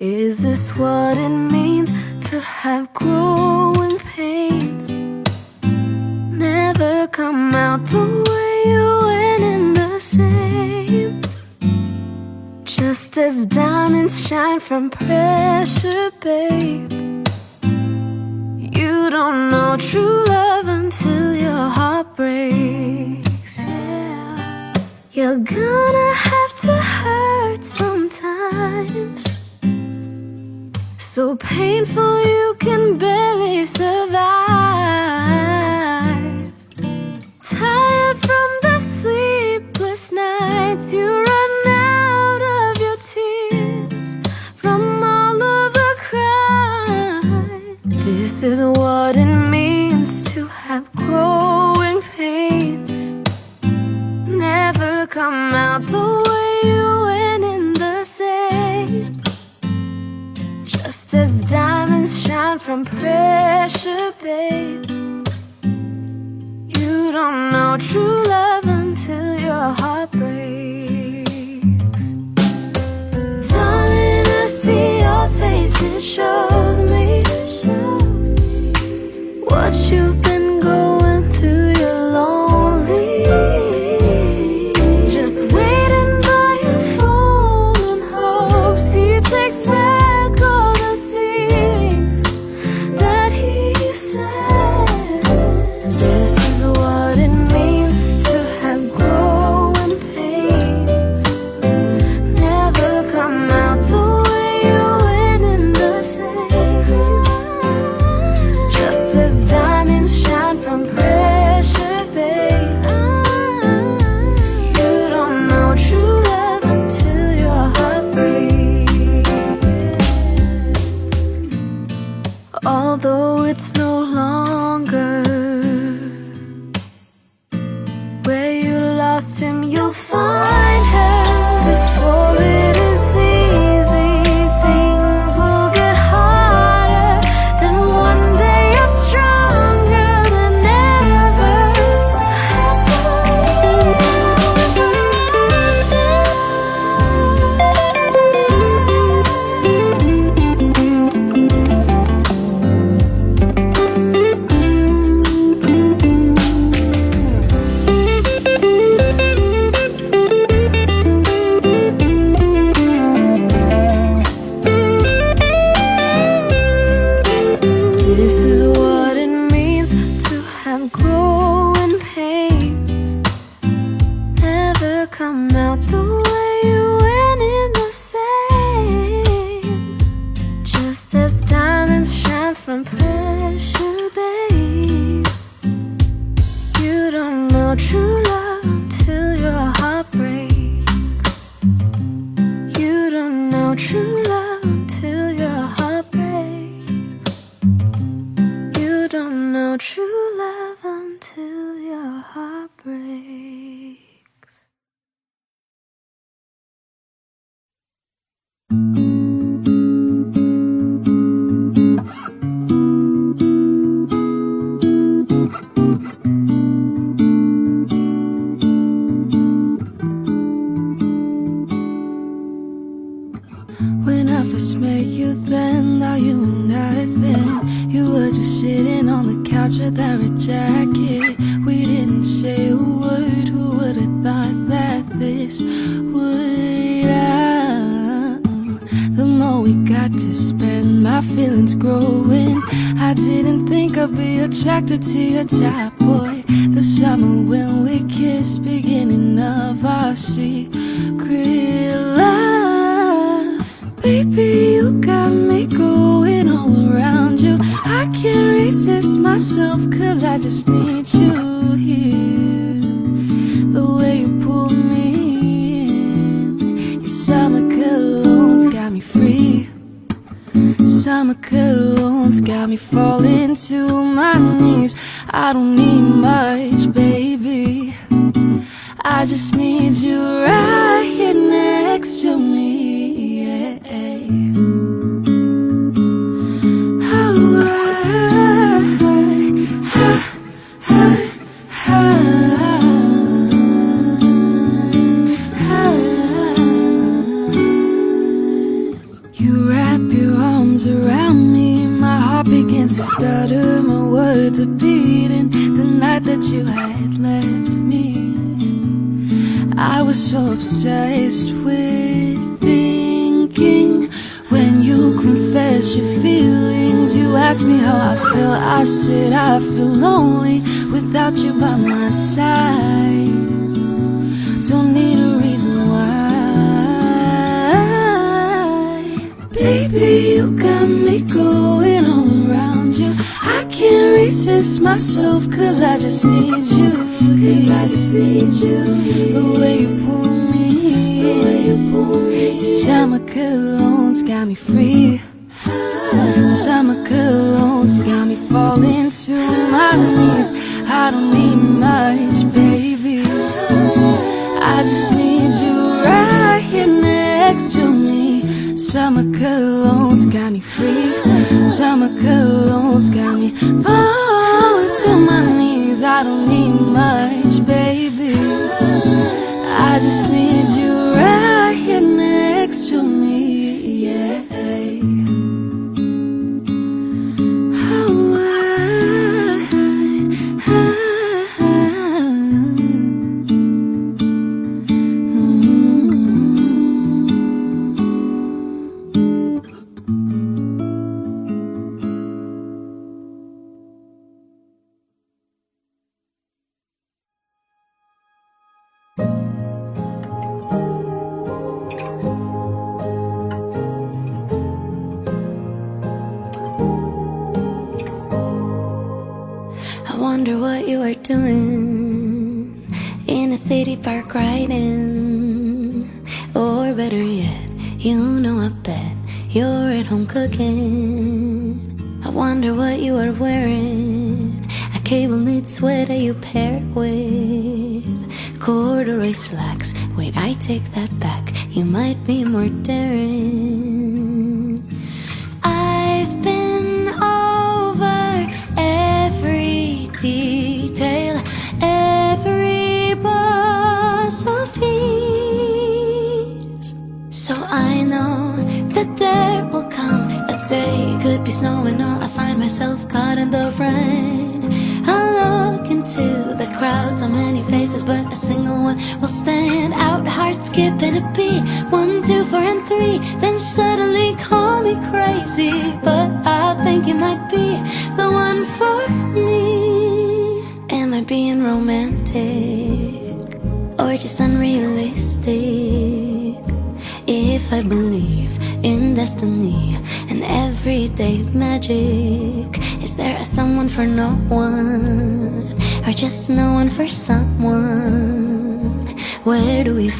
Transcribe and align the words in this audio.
Is 0.00 0.38
this 0.44 0.76
what 0.76 1.18
it 1.18 1.28
means 1.28 1.90
to 2.30 2.38
have 2.38 2.94
growing 2.94 3.98
pains? 3.98 4.88
Never 6.30 7.08
come 7.08 7.52
out 7.52 7.84
the 7.86 8.06
way 8.30 8.70
you 8.70 9.00
went 9.02 9.42
in 9.42 9.74
the 9.74 9.98
same. 9.98 11.20
Just 12.62 13.18
as 13.18 13.44
diamonds 13.46 14.24
shine 14.24 14.60
from 14.60 14.88
pressure, 14.88 16.12
babe. 16.20 16.92
You 18.78 19.10
don't 19.10 19.50
know 19.50 19.74
true 19.80 20.24
love 20.26 20.68
until 20.68 21.34
your 21.34 21.70
heart 21.76 22.14
breaks. 22.14 23.58
Yeah. 23.58 24.74
You're 25.10 25.38
gonna 25.38 26.14
have 26.14 26.60
to 26.60 26.76
hurt 26.76 27.64
sometimes. 27.64 29.27
So 31.18 31.34
painful 31.34 32.20
you 32.20 32.54
can 32.60 32.96
barely 32.96 33.66
survive. 33.66 34.22
Tired 37.42 38.18
from 38.28 38.50
the 38.62 38.78
sleepless 38.78 40.12
nights, 40.12 40.92
you 40.92 41.08
run 41.08 41.66
out 41.66 42.40
of 42.40 42.80
your 42.80 42.96
tears 42.98 44.28
from 44.54 45.02
all 45.02 45.42
of 45.42 45.72
the 45.72 45.94
crying. 45.98 47.78
This 47.84 48.44
is 48.44 48.60
what 48.60 49.16
it 49.16 49.34
means 49.50 50.22
to 50.34 50.46
have 50.46 50.88
growing 50.94 52.00
pains. 52.00 53.12
Never 54.28 55.08
come 55.08 55.52
out 55.52 55.82
As 61.18 61.40
diamonds 61.46 62.22
shine 62.22 62.60
from 62.60 62.84
pressure, 62.84 64.14
babe. 64.22 64.84
You 66.76 67.10
don't 67.10 67.50
know 67.50 67.76
true 67.76 68.22
love 68.24 68.64
until 68.64 69.40
your 69.40 69.70
heart 69.80 70.12
breaks. 70.12 71.24
Darling, 73.50 74.26
I 74.40 74.46
see 74.62 75.00
your 75.00 75.28
face, 75.40 75.82
it 75.82 76.00
shows 76.00 76.78
me, 76.88 77.24
shows 77.44 78.30
me 78.34 79.40
what 79.42 79.74
you've 79.90 80.27
Although 122.68 123.44
it's 123.44 123.72
no 123.78 124.02
longer 124.02 124.57
attracted 245.18 245.48
to 245.48 245.64
your 245.64 245.70
type, 245.70 245.98
boy. 245.98 246.42
The 246.74 246.82
summer 246.82 247.42
when 247.48 247.84
we 247.84 248.02
kissed, 248.04 248.62
beginning 248.62 249.38
of 249.38 249.84
our 249.84 250.14
secret 250.14 251.96
love. 251.96 253.66
Baby, 254.02 254.74
you 254.74 254.92
got 255.00 255.30
me 255.30 255.66
going 255.66 256.48
all 256.48 256.92
around 256.92 257.40
you. 257.40 257.58
I 257.84 258.08
can't 258.14 258.54
resist 258.54 259.18
myself, 259.18 259.80
cause 259.90 260.22
I 260.22 260.38
just 260.38 260.68
need 260.68 261.12
you 261.14 261.47
Cologne's 271.34 272.40
got 272.40 272.68
me 272.68 272.76
falling 272.76 273.54
to 273.54 274.04
my 274.04 274.38
knees. 274.38 274.96
I 275.28 275.52
don't 275.52 275.76
need 275.76 276.00
much, 276.00 276.92
baby. 276.92 277.94
I 279.02 279.26
just 279.26 279.54
need 279.54 279.94
you 279.94 280.20
right 280.44 281.04
here 281.04 281.34
next 281.34 282.20
to 282.22 282.38
me. 282.38 282.77
Words 304.48 304.60
are 304.60 304.66
beating. 304.66 305.50
The 305.50 305.84
night 305.84 306.24
that 306.24 306.42
you 306.52 306.64
had 306.64 307.18
left 307.18 307.74
me, 307.74 308.34
I 309.76 310.02
was 310.02 310.18
so 310.30 310.52
obsessed 310.52 311.52
with 311.64 312.60
thinking. 312.60 314.10
When 314.48 314.80
you 314.82 315.20
confess 315.20 315.96
your 315.96 316.06
feelings, 316.22 317.14
you 317.14 317.36
ask 317.36 317.66
me 317.66 317.78
how 317.78 318.12
I 318.12 318.16
feel. 318.32 318.50
I 318.50 318.84
said 318.84 319.32
I 319.34 319.60
feel 319.60 319.92
lonely 320.06 320.62
without 320.90 321.36
you 321.44 321.52
by 321.60 321.76
my 321.76 322.10
side. 322.10 323.28
Don't 324.66 324.94
need 324.94 325.18
a 325.18 325.38
reason 325.42 325.90
why. 325.90 326.28
Baby, 329.52 330.36
you 330.36 330.50
got 330.56 330.88
me 330.88 331.20
going 331.20 332.06
all 332.06 332.50
around 332.50 332.96
you. 332.96 333.14
Can't 333.78 334.12
resist 334.16 334.80
myself, 334.80 335.48
cause 335.52 335.80
I 335.80 335.96
just 336.00 336.24
need 336.24 336.64
you. 336.64 336.90
Cause 336.90 337.70
I 337.70 337.86
just 337.86 338.12
need 338.12 338.52
you. 338.54 338.82
The 339.32 339.60
way 339.60 339.82
you 339.82 340.04
pull 340.04 340.28
me, 340.28 341.22
the 341.22 341.44
way 341.44 341.62
you 341.68 341.76
pull 341.92 342.20
me. 342.22 342.56
Your 342.56 342.64
summer 342.64 343.20
cologne's 343.20 344.24
got 344.24 344.48
me 344.48 344.56
free. 344.56 345.20
Summer 346.48 347.06
cologne's 347.06 348.00
got 348.00 348.26
me 348.26 348.34
falling 348.34 349.10
to 349.10 349.34
my 349.70 349.92
knees. 349.94 350.50
I 350.90 351.12
don't 351.12 351.32
need 351.32 351.56
much, 351.84 352.52
baby. 352.52 353.22
I 354.60 354.82
just 354.82 355.14
need 355.14 355.52
you 355.64 356.02
right 356.02 356.60
here 356.60 356.88
next 356.88 357.74
to 357.74 357.92
me. 357.92 357.97
Summer 358.78 359.24
cologne's 359.36 360.24
got 360.24 360.52
me 360.52 360.60
free. 360.60 361.12
Summer 361.64 362.10
cologne's 362.22 363.10
got 363.10 363.36
me 363.36 363.50
falling 363.50 364.90
to 365.02 365.16
my 365.16 365.44
knees. 365.58 366.04
I 366.04 366.22
don't 366.22 366.48
need 366.48 366.70
much, 366.70 367.66
baby. 367.66 368.36
I 368.36 369.98
just 370.00 370.30
need 370.30 370.47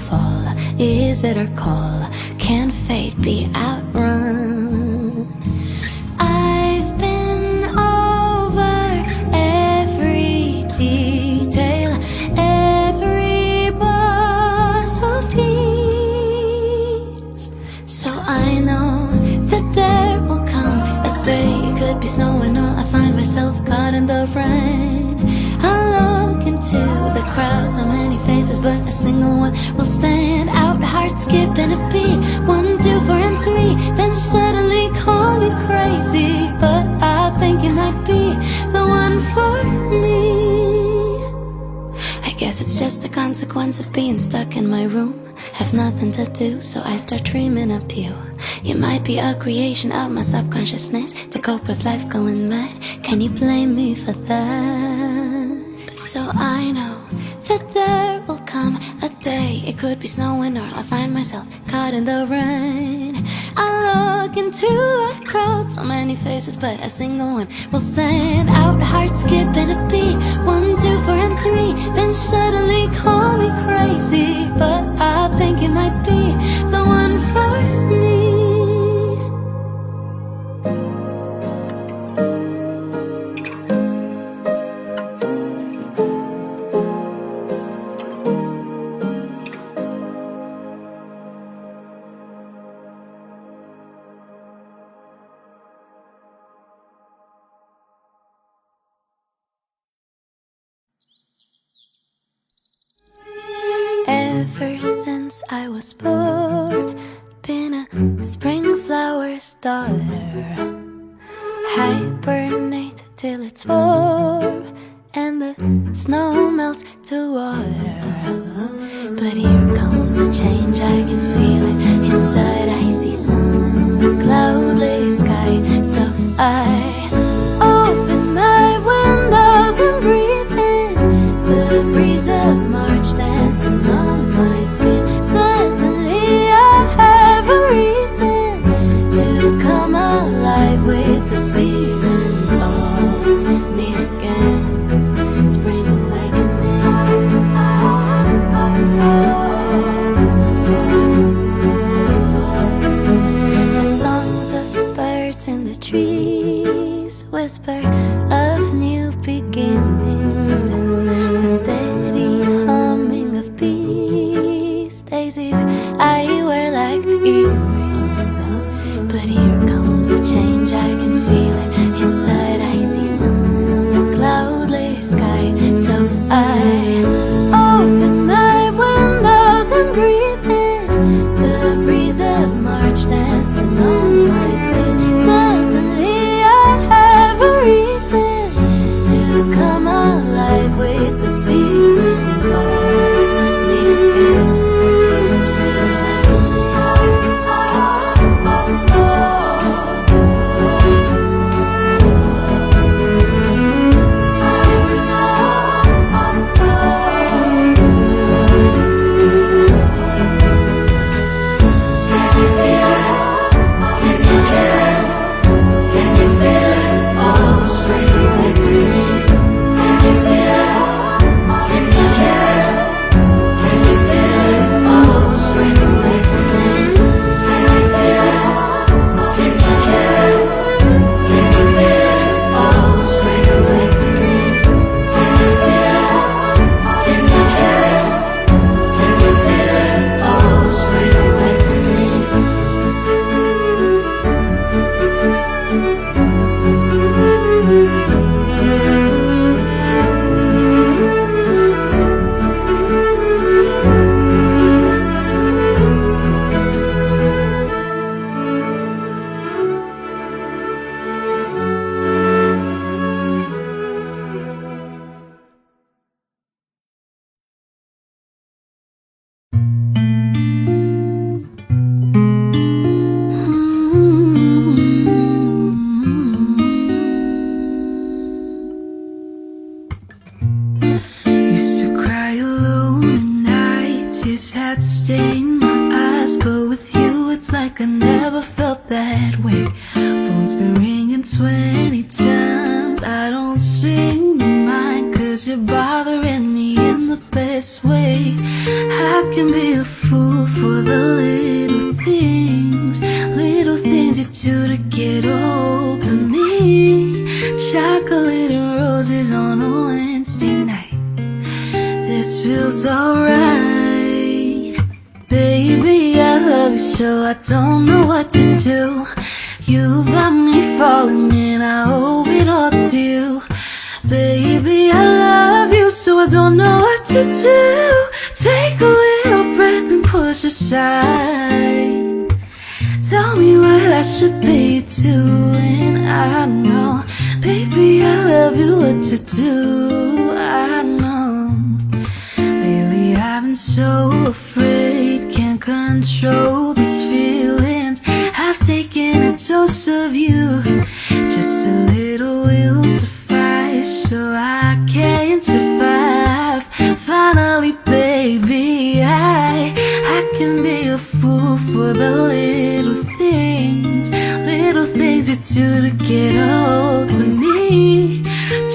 fall? 0.09 0.45
Is 0.79 1.25
it 1.25 1.37
our 1.37 1.53
call? 1.57 2.09
Can 2.39 2.71
fate 2.71 3.21
be 3.21 3.49
outrun? 3.55 5.27
I've 6.19 6.91
been 6.99 7.65
over 7.65 8.79
every 9.33 10.65
detail, 10.85 11.91
every 12.37 13.71
boss 13.83 14.95
of. 15.03 15.19
So 17.87 18.11
I 18.11 18.59
know 18.69 19.09
that 19.51 19.65
there 19.75 20.21
will 20.29 20.45
come 20.55 20.81
a 21.11 21.13
day. 21.25 21.51
It 21.69 21.75
could 21.79 22.01
be 22.01 22.07
snowing 22.07 22.57
or 22.57 22.71
I 22.83 22.85
find 22.85 23.15
myself 23.17 23.55
caught 23.67 23.95
in 23.95 24.07
the 24.07 24.23
rain. 24.35 25.17
I 25.61 25.75
look 25.97 26.47
into 26.47 26.81
the 27.17 27.25
crowd, 27.35 27.75
so 27.75 27.85
many 27.85 28.19
faces, 28.29 28.59
but 28.61 28.79
a 28.89 28.93
single 28.93 29.37
one 29.45 29.55
will 29.77 29.88
skipping 31.29 31.73
a 31.73 31.81
beat, 31.93 32.19
one, 32.47 32.79
two, 32.79 32.99
four, 33.07 33.21
and 33.29 33.39
three. 33.45 33.75
Then 33.97 34.15
suddenly 34.15 34.89
call 34.99 35.39
me 35.39 35.51
crazy, 35.67 36.49
but 36.59 36.85
I 37.03 37.37
think 37.39 37.63
it 37.63 37.73
might 37.73 38.01
be 38.07 38.25
the 38.73 38.85
one 39.03 39.21
for 39.33 39.65
me. 40.03 41.19
I 42.25 42.33
guess 42.39 42.61
it's 42.61 42.79
just 42.79 43.05
a 43.05 43.09
consequence 43.09 43.79
of 43.81 43.93
being 43.93 44.19
stuck 44.19 44.57
in 44.57 44.67
my 44.67 44.85
room. 44.85 45.15
Have 45.53 45.75
nothing 45.75 46.13
to 46.13 46.25
do, 46.25 46.63
so 46.63 46.81
I 46.85 46.97
start 46.97 47.25
dreaming 47.25 47.73
up 47.73 47.95
you. 47.95 48.15
You 48.63 48.77
might 48.77 49.05
be 49.05 49.19
a 49.19 49.35
creation 49.35 49.93
of 49.93 50.11
my 50.11 50.23
subconsciousness 50.23 51.13
to 51.33 51.39
cope 51.39 51.69
with 51.69 51.85
life 51.85 52.09
going 52.09 52.49
mad. 52.49 52.75
Can 53.03 53.21
you 53.21 53.31
blame 53.31 53.75
me 53.77 53.95
for 53.95 54.13
that? 54.13 54.78
Could 59.79 60.01
be 60.01 60.09
snowing 60.09 60.59
or 60.59 60.69
I'll 60.75 60.83
find 60.83 61.15
myself 61.15 61.47
caught 61.69 61.95
in 61.95 62.05
the 62.05 62.27
rain. 62.29 63.25
I 63.57 64.25
look 64.27 64.37
into 64.37 64.67
the 64.67 65.25
crowd, 65.25 65.73
so 65.73 65.85
many 65.85 66.17
faces, 66.17 66.57
but 66.57 66.81
a 66.81 66.91
single 66.91 67.35
one 67.35 67.49
will 67.71 67.79
stand 67.79 68.51
out. 68.51 68.83
Heart 68.83 69.17
skipping 69.17 69.71
a 69.71 69.89
beat, 69.89 70.17
one, 70.45 70.77
two, 70.83 70.99
four, 71.07 71.15
and 71.15 71.39
three. 71.39 71.75
Then 71.95 72.13
suddenly 72.13 72.89
call 72.99 73.37
me 73.37 73.51
crazy, 73.65 74.49
but 74.59 74.83
I 74.99 75.29
think 75.39 75.63
it 75.63 75.69
might 75.69 76.03
be 76.03 76.33
the 76.73 76.83
one 76.85 77.21
for 77.31 77.95
me. 77.95 78.18
I 105.51 105.67
was 105.69 105.95
born, 105.95 107.01
been 107.41 107.73
a 107.73 108.23
spring 108.23 108.83
flower's 108.83 109.55
daughter. 109.55 110.55
Hibernate 111.75 113.03
till 113.17 113.43
it's 113.43 113.65
warm 113.65 114.77
and 115.15 115.41
the 115.41 115.55
snow 115.95 116.51
melts 116.51 116.85
to 117.05 117.33
water. 117.33 119.15
But 119.15 119.33
here 119.33 119.77
comes 119.77 120.19
a 120.19 120.31
change, 120.31 120.81
I 120.81 121.03
can 121.09 121.21
feel 121.35 121.65
it 121.65 122.13
inside. 122.13 122.58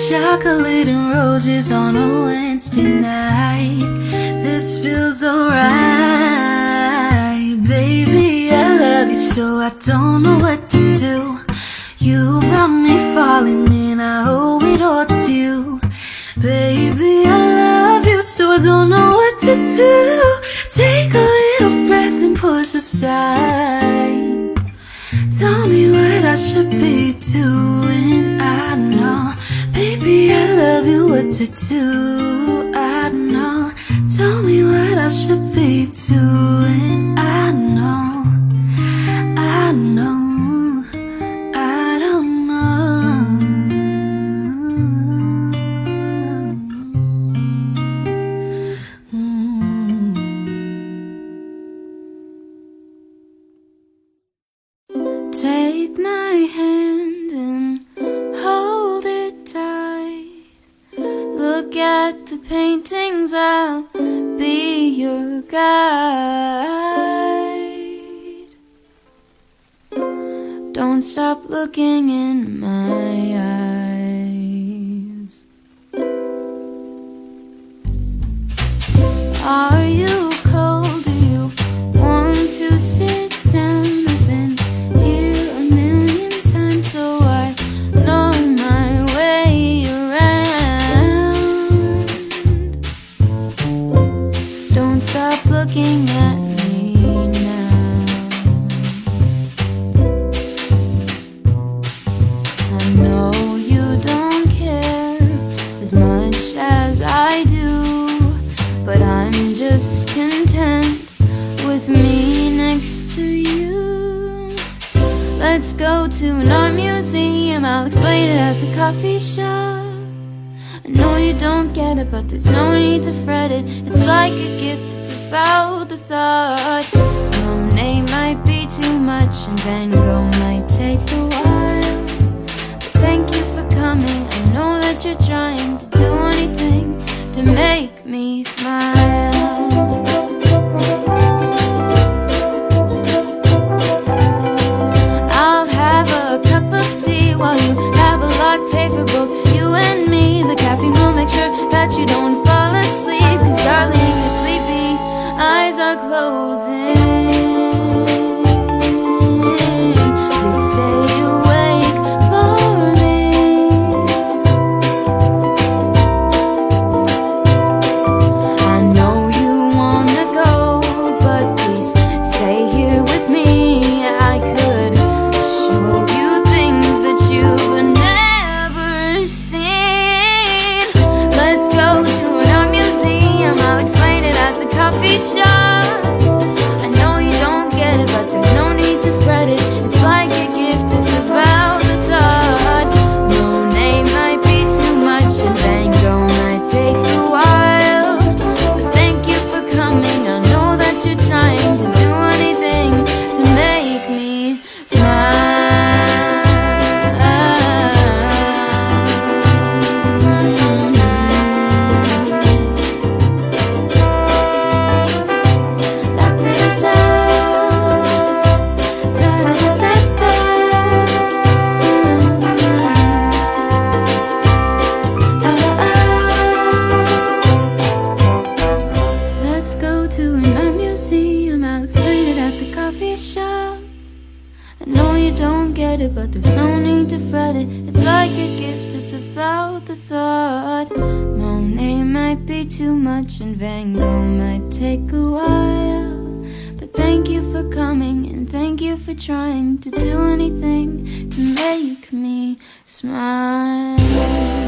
Chocolate 0.10 0.90
and 0.90 1.12
roses 1.12 1.72
on 1.72 1.96
a 1.96 2.26
Wednesday 2.26 2.84
night. 3.00 3.86
This 4.44 4.80
feels 4.80 5.24
alright, 5.24 5.64
baby. 7.66 8.52
I 8.52 8.78
love 8.78 9.10
you 9.10 9.16
so 9.16 9.60
I 9.62 9.72
don't 9.80 10.24
know 10.24 10.40
what 10.40 10.68
to 10.72 10.94
do. 10.94 11.40
You 12.00 12.42
got 12.42 12.68
me 12.68 12.98
falling 13.16 13.70
and 13.70 14.02
I 14.02 14.26
owe 14.28 14.60
it 14.62 14.82
all 14.82 15.06
to 15.06 15.32
you, 15.32 15.80
baby. 16.38 17.24
I 17.26 17.38
love 17.62 18.06
you 18.06 18.22
so 18.22 18.52
I 18.52 18.60
don't 18.60 18.90
know 18.90 19.14
what 19.14 19.40
to 19.40 19.56
do. 19.56 20.42
Take 20.70 21.14
a 21.14 21.26
little 21.38 21.88
breath 21.88 22.22
and 22.22 22.36
push 22.38 22.76
aside. 22.76 24.54
Tell 25.40 25.68
me 25.68 25.90
what 25.92 26.26
I 26.26 26.36
should 26.36 26.72
be 26.72 27.14
doing. 27.14 28.42
I 28.42 28.76
know. 28.76 29.34
Baby, 29.74 30.32
I 30.32 30.54
love 30.54 30.88
you, 30.88 31.08
what 31.08 31.32
to 31.34 31.46
do, 31.70 32.72
I 32.76 33.10
know. 33.10 33.72
Tell 34.16 34.44
me 34.44 34.64
what 34.64 34.98
I 34.98 35.10
should 35.10 35.54
be 35.54 35.88
doing, 35.88 37.18
I 37.18 37.52
know, 37.52 38.24
I 39.38 39.72
know. 39.72 40.23
your 65.04 65.42
guide. 65.42 65.60
Don't 70.72 71.04
stop 71.04 71.50
looking 71.50 72.08
in 72.10 72.60
my 72.62 73.36
eyes. 74.32 75.46
Are 79.44 79.86
you 79.86 80.30
cold? 80.52 81.04
Do 81.04 81.12
you 81.12 81.52
want 82.00 82.54
to 82.60 82.80
see? 82.80 83.23
Let's 115.54 115.72
go 115.72 116.08
to 116.08 116.28
an 116.42 116.52
art 116.52 116.74
museum. 116.74 117.64
I'll 117.64 117.86
explain 117.86 118.28
it 118.28 118.40
at 118.40 118.60
the 118.60 118.74
coffee 118.74 119.20
shop. 119.20 119.86
I 120.84 120.88
know 120.88 121.18
you 121.18 121.38
don't 121.38 121.72
get 121.74 122.00
it, 122.00 122.10
but 122.10 122.28
there's 122.28 122.50
no 122.50 122.74
need 122.74 123.04
to 123.04 123.14
fret 123.24 123.52
it. 123.52 123.64
It's 123.86 124.08
like 124.08 124.34
a 124.34 124.60
gift, 124.60 124.98
it's 124.98 125.16
about 125.28 125.90
the 125.90 125.98
thought. 125.98 126.90
Monet 127.46 128.02
might 128.02 128.44
be 128.48 128.66
too 128.66 128.98
much 128.98 129.48
And 129.48 129.60
Van 129.60 129.92
Gogh 129.92 130.26
might 130.42 130.68
take 130.68 131.06
a 131.12 131.24
while. 131.36 132.02
But 132.82 132.94
thank 133.06 133.36
you 133.36 133.44
for 133.54 133.64
coming. 133.76 134.26
I 134.38 134.40
know 134.56 134.82
that 134.82 135.06
you're 135.06 135.24
trying 135.30 135.78
to 135.78 135.86
do 135.86 136.14
anything 136.34 137.06
To 137.34 137.44
make 137.44 138.08
me 138.08 138.44
smile. 138.44 139.23
you 151.98 152.06
don't 152.06 152.44
fall 152.46 152.74
asleep 152.76 153.22
Cause 153.22 153.64
darling, 153.64 154.16
your 154.22 154.34
sleepy. 154.40 154.98
Eyes 155.38 155.78
are 155.80 155.98
closed. 155.98 156.43
might 244.34 244.72
take 244.72 245.12
a 245.12 245.30
while, 245.38 246.46
but 246.78 246.92
thank 246.94 247.30
you 247.30 247.42
for 247.52 247.70
coming 247.70 248.26
and 248.28 248.50
thank 248.50 248.82
you 248.82 248.98
for 248.98 249.14
trying 249.14 249.78
to 249.80 249.92
do 249.92 250.24
anything 250.26 251.30
to 251.30 251.40
make 251.40 252.12
me 252.12 252.58
smile. 252.86 254.63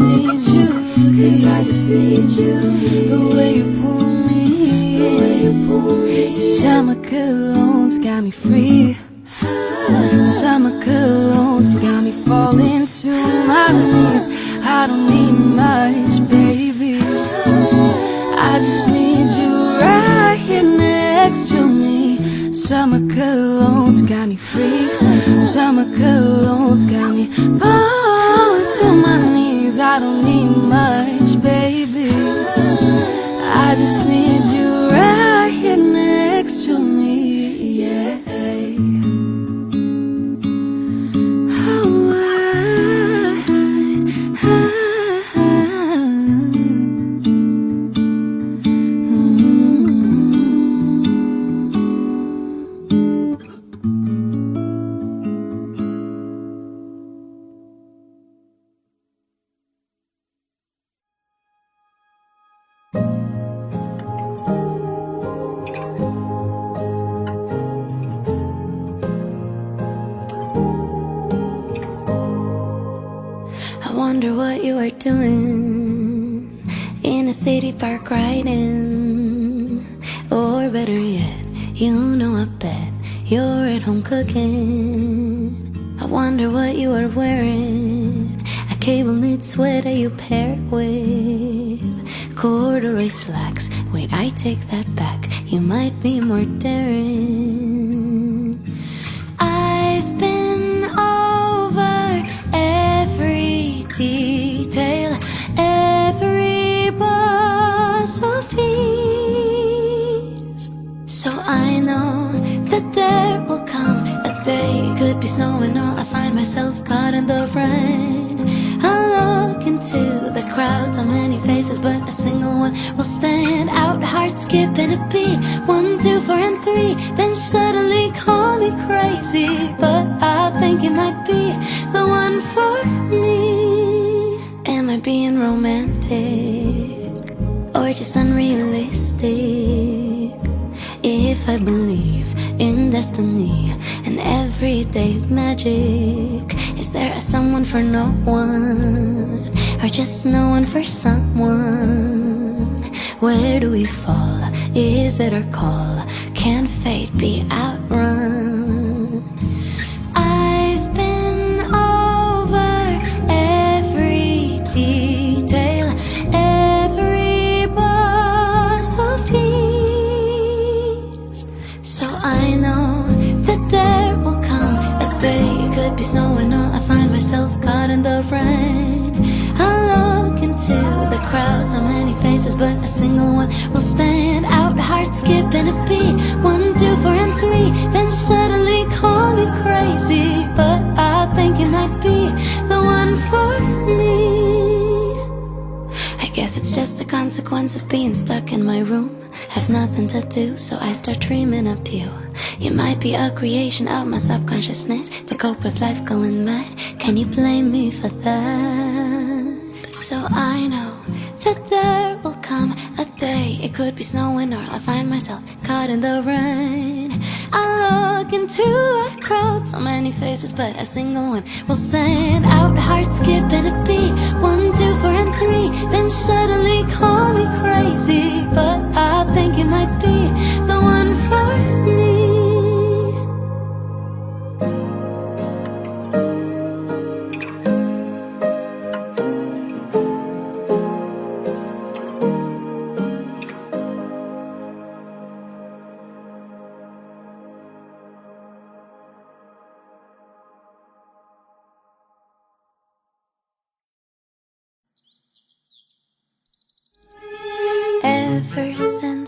Cause 0.00 0.39
are 74.80 74.88
doing 74.98 76.58
in 77.02 77.28
a 77.28 77.34
city 77.34 77.70
park 77.70 78.10
riding. 78.10 79.84
Or 80.30 80.70
better 80.70 80.98
yet, 80.98 81.44
you 81.74 81.92
know 81.92 82.36
I 82.36 82.46
bet 82.46 82.92
you're 83.26 83.66
at 83.66 83.82
home 83.82 84.02
cooking. 84.02 85.98
I 86.00 86.06
wonder 86.06 86.48
what 86.48 86.76
you 86.76 86.92
are 86.92 87.08
wearing. 87.08 88.42
A 88.70 88.76
cable 88.76 89.12
knit 89.12 89.44
sweater 89.44 89.90
you 89.90 90.08
pair 90.08 90.56
with 90.70 92.34
corduroy 92.34 93.08
slacks. 93.08 93.68
Wait, 93.92 94.10
I 94.14 94.30
take 94.30 94.66
that 94.70 94.94
back. 94.94 95.28
You 95.44 95.60
might 95.60 96.00
be 96.00 96.20
more 96.20 96.46
daring. 96.46 97.69
So 111.06 111.30
I 111.30 111.78
know 111.78 112.32
that 112.70 112.92
there 112.94 113.40
will 113.46 113.64
come 113.64 114.04
a 114.24 114.42
day. 114.44 114.90
It 114.90 114.98
could 114.98 115.20
be 115.20 115.28
snowing 115.28 115.78
or 115.78 115.94
I 115.96 116.02
find 116.02 116.34
myself 116.34 116.84
caught 116.84 117.14
in 117.14 117.28
the 117.28 117.48
rain. 117.54 118.40
I 118.82 119.52
look 119.54 119.66
into 119.68 120.32
the 120.34 120.42
crowd, 120.52 120.92
so 120.94 121.04
many 121.04 121.38
faces, 121.38 121.78
but 121.78 122.08
a 122.08 122.12
single 122.12 122.58
one 122.58 122.74
will 122.96 123.04
stand 123.04 123.70
out. 123.70 124.02
Heart 124.02 124.36
skipping 124.40 124.94
a 124.94 125.08
beat, 125.12 125.38
one, 125.66 126.00
two, 126.00 126.20
four, 126.20 126.38
and 126.38 126.60
three. 126.64 126.94
Then 127.14 127.36
suddenly 127.36 128.10
call 128.18 128.58
me 128.58 128.70
crazy, 128.86 129.72
but 129.78 130.06
I 130.20 130.50
think 130.58 130.82
it 130.82 130.90
might 130.90 131.24
be 131.24 131.52
the 131.92 132.04
one 132.04 132.40
for 132.40 132.84
me. 133.10 134.40
Am 134.66 134.90
I 134.90 134.96
being 134.96 135.38
romantic 135.38 136.99
or 137.80 137.92
just 137.94 138.14
unrealistic? 138.16 139.30
If 141.02 141.48
I 141.48 141.56
believe 141.56 142.28
in 142.60 142.90
destiny 142.90 143.72
and 144.04 144.20
everyday 144.20 145.14
magic, 145.30 146.44
is 146.78 146.92
there 146.92 147.16
a 147.16 147.20
someone 147.20 147.64
for 147.64 147.82
no 147.82 148.06
one 148.24 149.48
or 149.82 149.88
just 149.88 150.26
no 150.26 150.50
one 150.50 150.66
for 150.66 150.84
someone? 150.84 152.82
Where 153.20 153.60
do 153.60 153.70
we 153.70 153.86
fall? 153.86 154.40
Is 154.74 155.18
it 155.18 155.32
our 155.32 155.50
call? 155.50 156.04
Can 156.34 156.66
fate 156.66 157.16
be 157.16 157.46
outrun? 157.50 158.39
snow 176.10 176.38
and 176.38 176.52
all, 176.52 176.72
I 176.72 176.80
find 176.80 177.12
myself 177.12 177.50
caught 177.62 177.88
in 177.88 178.02
the 178.02 178.18
rain. 178.32 179.12
I 179.66 179.70
look 179.90 180.42
into 180.42 180.78
the 181.14 181.20
crowd, 181.30 181.70
so 181.70 181.80
many 181.80 182.14
faces, 182.16 182.56
but 182.56 182.74
a 182.84 182.88
single 182.88 183.32
one 183.32 183.50
will 183.72 183.86
stand 183.94 184.44
out. 184.46 184.76
Heart 184.76 185.14
skipping 185.14 185.68
a 185.74 185.76
beat, 185.88 186.16
one, 186.42 186.74
two, 186.80 186.94
four, 187.02 187.16
and 187.24 187.34
three. 187.42 187.70
Then 187.94 188.10
suddenly 188.10 188.80
call 188.96 189.34
me 189.38 189.46
crazy, 189.62 190.28
but 190.58 190.80
I 190.98 191.30
think 191.36 191.60
you 191.60 191.68
might 191.76 191.96
be 192.02 192.18
the 192.70 192.80
one 192.98 193.12
for 193.28 193.52
me 193.98 194.29
consequence 197.10 197.76
of 197.76 197.88
being 197.88 198.14
stuck 198.14 198.52
in 198.52 198.64
my 198.64 198.80
room. 198.80 199.10
Have 199.50 199.68
nothing 199.68 200.08
to 200.08 200.20
do, 200.22 200.56
so 200.56 200.76
I 200.80 200.92
start 200.94 201.18
dreaming 201.20 201.68
up 201.68 201.92
you. 201.92 202.10
You 202.58 202.70
might 202.72 202.98
be 202.98 203.14
a 203.14 203.30
creation 203.30 203.88
of 203.88 204.06
my 204.06 204.18
subconsciousness 204.18 205.08
to 205.28 205.34
cope 205.36 205.62
with 205.62 205.80
life 205.80 206.04
going 206.04 206.44
mad. 206.44 206.76
Can 206.98 207.16
you 207.16 207.26
blame 207.26 207.70
me 207.70 207.90
for 207.90 208.08
that? 208.08 209.90
So 209.94 210.26
I 210.30 210.66
know 210.66 210.99
that 211.44 211.68
there 211.70 212.16
will 212.22 212.38
come 212.42 212.74
a 212.98 213.04
day 213.16 213.58
it 213.62 213.74
could 213.74 213.94
be 213.96 214.02
snowing 214.02 214.52
or 214.52 214.64
I'll 214.70 214.78
find 214.78 215.08
myself 215.08 215.42
caught 215.64 215.90
in 215.90 216.00
the 216.00 216.22
rain. 216.24 217.20
I 217.52 217.62
look 218.22 218.32
into 218.32 218.62
a 218.62 219.20
crowd, 219.20 219.68
so 219.68 219.78
many 219.80 220.12
faces, 220.12 220.52
but 220.52 220.76
a 220.76 220.84
single 220.84 221.28
one 221.30 221.44
will 221.68 221.76
stand 221.76 222.44
out. 222.46 222.76
Heart 222.78 223.12
skipping 223.14 223.66
a 223.72 223.84
beat, 223.86 224.12
one, 224.40 224.72
two, 224.78 224.94
four, 225.00 225.14
and 225.22 225.34
three. 225.40 225.68
Then 225.90 226.08
suddenly 226.10 226.84
call 226.92 227.32
me 227.32 227.44
crazy, 227.60 228.44
but 228.54 228.78
I 228.96 229.24
think 229.34 229.58
it 229.58 229.64
might 229.64 229.98
be 229.98 230.16
the 230.66 230.78
one 230.80 231.14
for 231.28 231.86
me. 231.86 232.09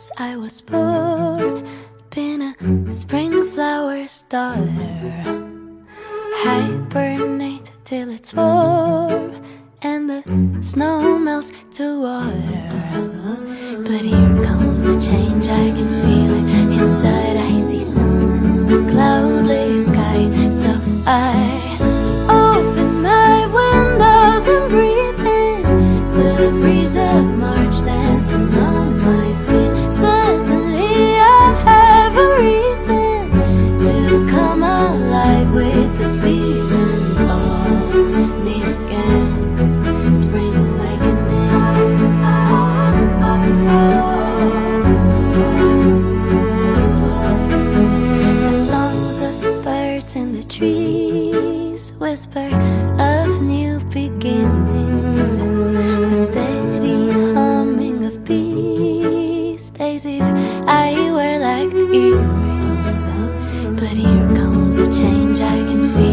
Since 0.03 0.21
I 0.21 0.37
was 0.37 0.61
born, 0.61 1.69
been 2.11 2.43
a 2.43 2.93
spring 2.93 3.51
flower's 3.51 4.23
daughter. 4.23 5.23
Hibernate 6.43 7.71
till 7.85 8.11
it's 8.11 8.35
warm, 8.35 9.45
and 9.83 10.11
the 10.11 10.23
snow 10.61 11.19
melts 11.19 11.53
to 11.77 12.03
water. 12.03 12.65
But 13.87 14.01
here 14.01 14.45
comes 14.45 14.87
a 14.87 15.01
change, 15.01 15.45
I 15.47 15.71
can 15.77 15.91
feel 16.03 16.33
it 16.41 16.81
inside. 16.81 17.37
I 17.37 17.61
see 17.61 17.85
sun 17.85 18.33
in 18.33 18.67
the 18.67 18.93
cloudless 18.93 19.87
sky, 19.87 20.21
so 20.51 20.71
I 21.07 21.79
open 22.29 23.03
my 23.03 23.47
windows 23.59 24.49
and 24.55 24.69
breathe 24.69 25.27
in 25.27 25.63
the 26.19 26.51
breeze 26.61 26.97
of 26.97 27.25
March 27.39 27.77
I 60.67 61.11
wear 61.13 61.39
like 61.39 61.75
earrings. 61.75 63.09
But 63.81 63.97
here 63.97 64.29
comes 64.37 64.79
a 64.79 64.87
change, 64.87 65.41
I 65.41 65.57
can 65.57 65.89
feel 65.95 66.12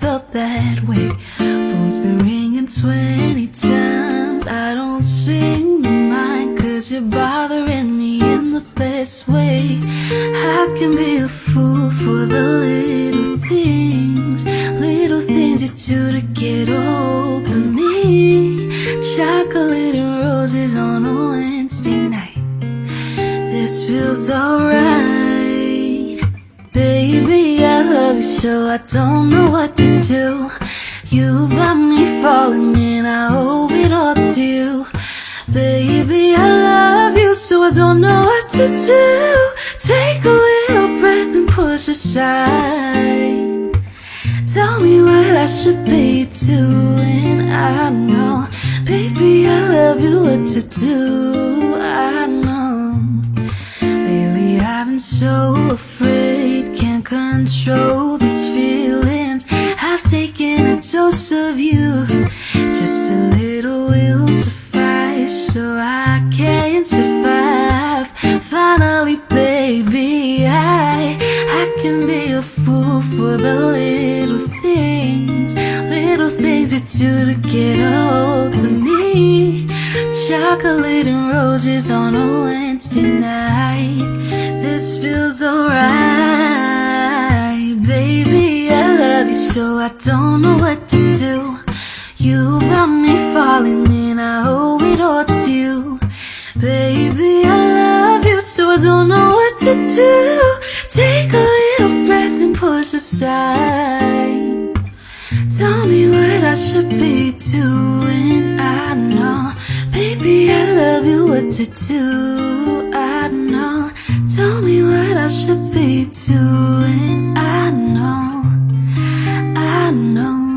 felt 0.00 0.30
that 0.32 0.80
way. 0.82 1.08
Phone's 1.38 1.96
been 1.96 2.18
ringing 2.18 2.68
twenty 2.68 3.48
times, 3.48 4.46
I 4.46 4.74
don't 4.74 5.02
seem 5.02 5.82
to 5.82 5.90
mind, 5.90 6.58
cause 6.58 6.92
you're 6.92 7.02
bothering 7.02 7.98
me 7.98 8.20
in 8.20 8.52
the 8.52 8.64
best 8.74 9.28
way. 9.28 9.80
I 10.60 10.74
can 10.78 10.94
be 10.94 11.18
a 11.18 11.28
fool 11.28 11.90
for 11.90 12.26
the 12.26 12.44
little 12.66 13.36
things, 13.48 14.44
little 14.78 15.20
things 15.20 15.62
you 15.62 15.70
do 15.88 16.20
to 16.20 16.26
get 16.40 16.68
hold 16.68 17.44
of 17.44 17.66
me. 17.74 18.68
Chocolate 19.16 19.94
and 19.94 20.20
roses 20.24 20.76
on 20.76 21.06
a 21.06 21.28
Wednesday 21.30 22.00
night. 22.08 22.38
This 23.50 23.88
feels 23.88 24.30
alright. 24.30 25.47
Baby, 26.78 27.64
I 27.64 27.82
love 27.82 28.16
you 28.16 28.22
so 28.22 28.68
I 28.68 28.76
don't 28.76 29.30
know 29.30 29.50
what 29.50 29.74
to 29.78 30.00
do. 30.00 30.48
You've 31.08 31.50
got 31.50 31.74
me 31.74 32.06
falling 32.22 32.76
and 32.76 33.04
I 33.04 33.30
owe 33.32 33.68
it 33.68 33.92
all 33.92 34.14
to 34.14 34.40
you. 34.40 34.86
Baby, 35.52 36.36
I 36.36 36.46
love 36.70 37.18
you 37.18 37.34
so 37.34 37.62
I 37.64 37.72
don't 37.72 38.00
know 38.00 38.22
what 38.30 38.48
to 38.50 38.68
do. 38.68 39.06
Take 39.80 40.24
a 40.24 40.36
little 40.48 41.00
breath 41.00 41.34
and 41.34 41.48
push 41.48 41.88
aside. 41.88 43.74
Tell 44.54 44.78
me 44.78 45.02
what 45.02 45.34
I 45.34 45.46
should 45.46 45.84
be 45.84 46.26
doing. 46.26 47.50
I 47.50 47.90
know, 47.90 48.46
baby, 48.84 49.48
I 49.48 49.58
love 49.68 50.00
you. 50.00 50.20
What 50.20 50.46
to 50.52 50.60
do? 50.62 51.74
I 51.80 52.26
know, 52.26 52.47
I've 54.70 54.86
been 54.86 54.98
so 54.98 55.54
afraid, 55.70 56.76
can't 56.76 57.02
control 57.02 58.18
these 58.18 58.50
feelings. 58.50 59.46
I've 59.50 60.02
taken 60.02 60.66
a 60.66 60.76
dose 60.76 61.32
of 61.32 61.58
you, 61.58 62.04
just 62.52 63.10
a 63.10 63.16
little 63.38 63.86
will 63.88 64.28
suffice, 64.28 65.54
so 65.54 65.78
I 65.80 66.22
can 66.30 66.84
survive. 66.84 68.08
Finally, 68.42 69.16
baby, 69.30 70.46
I 70.46 71.16
I 71.62 71.76
can 71.80 72.06
be 72.06 72.32
a 72.32 72.42
fool 72.42 73.00
for 73.00 73.38
the 73.38 73.54
little 73.72 74.46
things, 74.60 75.54
little 75.88 76.28
things 76.28 76.74
you 76.74 76.80
do 76.80 77.32
to 77.32 77.48
get 77.48 77.78
a 77.78 77.90
hold 78.10 78.54
of 78.54 78.72
me. 78.72 79.66
Chocolate 80.28 81.06
and 81.06 81.32
roses 81.32 81.90
on 81.90 82.14
a 82.14 82.42
Wednesday 82.44 83.18
night 83.18 84.47
this 84.78 84.96
feels 85.02 85.42
alright 85.42 85.82
Baby, 87.82 88.70
I 88.70 88.96
love 88.96 89.28
you 89.28 89.34
so 89.34 89.64
I 89.78 89.90
don't 90.06 90.40
know 90.42 90.56
what 90.58 90.86
to 90.90 91.12
do. 91.24 91.58
You 92.16 92.60
got 92.60 92.86
me 92.86 93.16
falling 93.34 93.88
and 93.88 94.20
I 94.20 94.46
owe 94.46 94.78
it 94.80 95.00
all 95.00 95.24
to 95.24 95.50
you. 95.50 95.98
Baby, 96.56 97.42
I 97.44 97.58
love 97.82 98.24
you 98.24 98.40
so 98.40 98.70
I 98.70 98.78
don't 98.78 99.08
know 99.08 99.32
what 99.38 99.58
to 99.66 99.74
do. 99.74 100.38
Take 100.88 101.32
a 101.32 101.44
little 101.58 102.06
breath 102.06 102.40
and 102.40 102.54
push 102.56 102.94
aside. 102.94 104.76
Tell 105.58 105.86
me 105.86 106.08
what 106.08 106.44
I 106.52 106.54
should 106.54 106.90
be 106.90 107.32
doing 107.32 108.60
I 108.60 108.94
know. 108.94 109.50
Baby, 109.90 110.52
I 110.52 110.62
love 110.80 111.04
you, 111.04 111.26
what 111.26 111.50
to 111.50 111.64
do 111.88 112.92
I 112.94 113.26
know. 113.26 113.90
Tell 114.38 114.62
me 114.62 114.84
what 114.84 115.16
I 115.16 115.26
should 115.26 115.72
be 115.72 116.04
doing. 116.04 117.36
I 117.36 117.70
know, 117.70 118.44
I 119.56 119.90
know. 119.90 120.47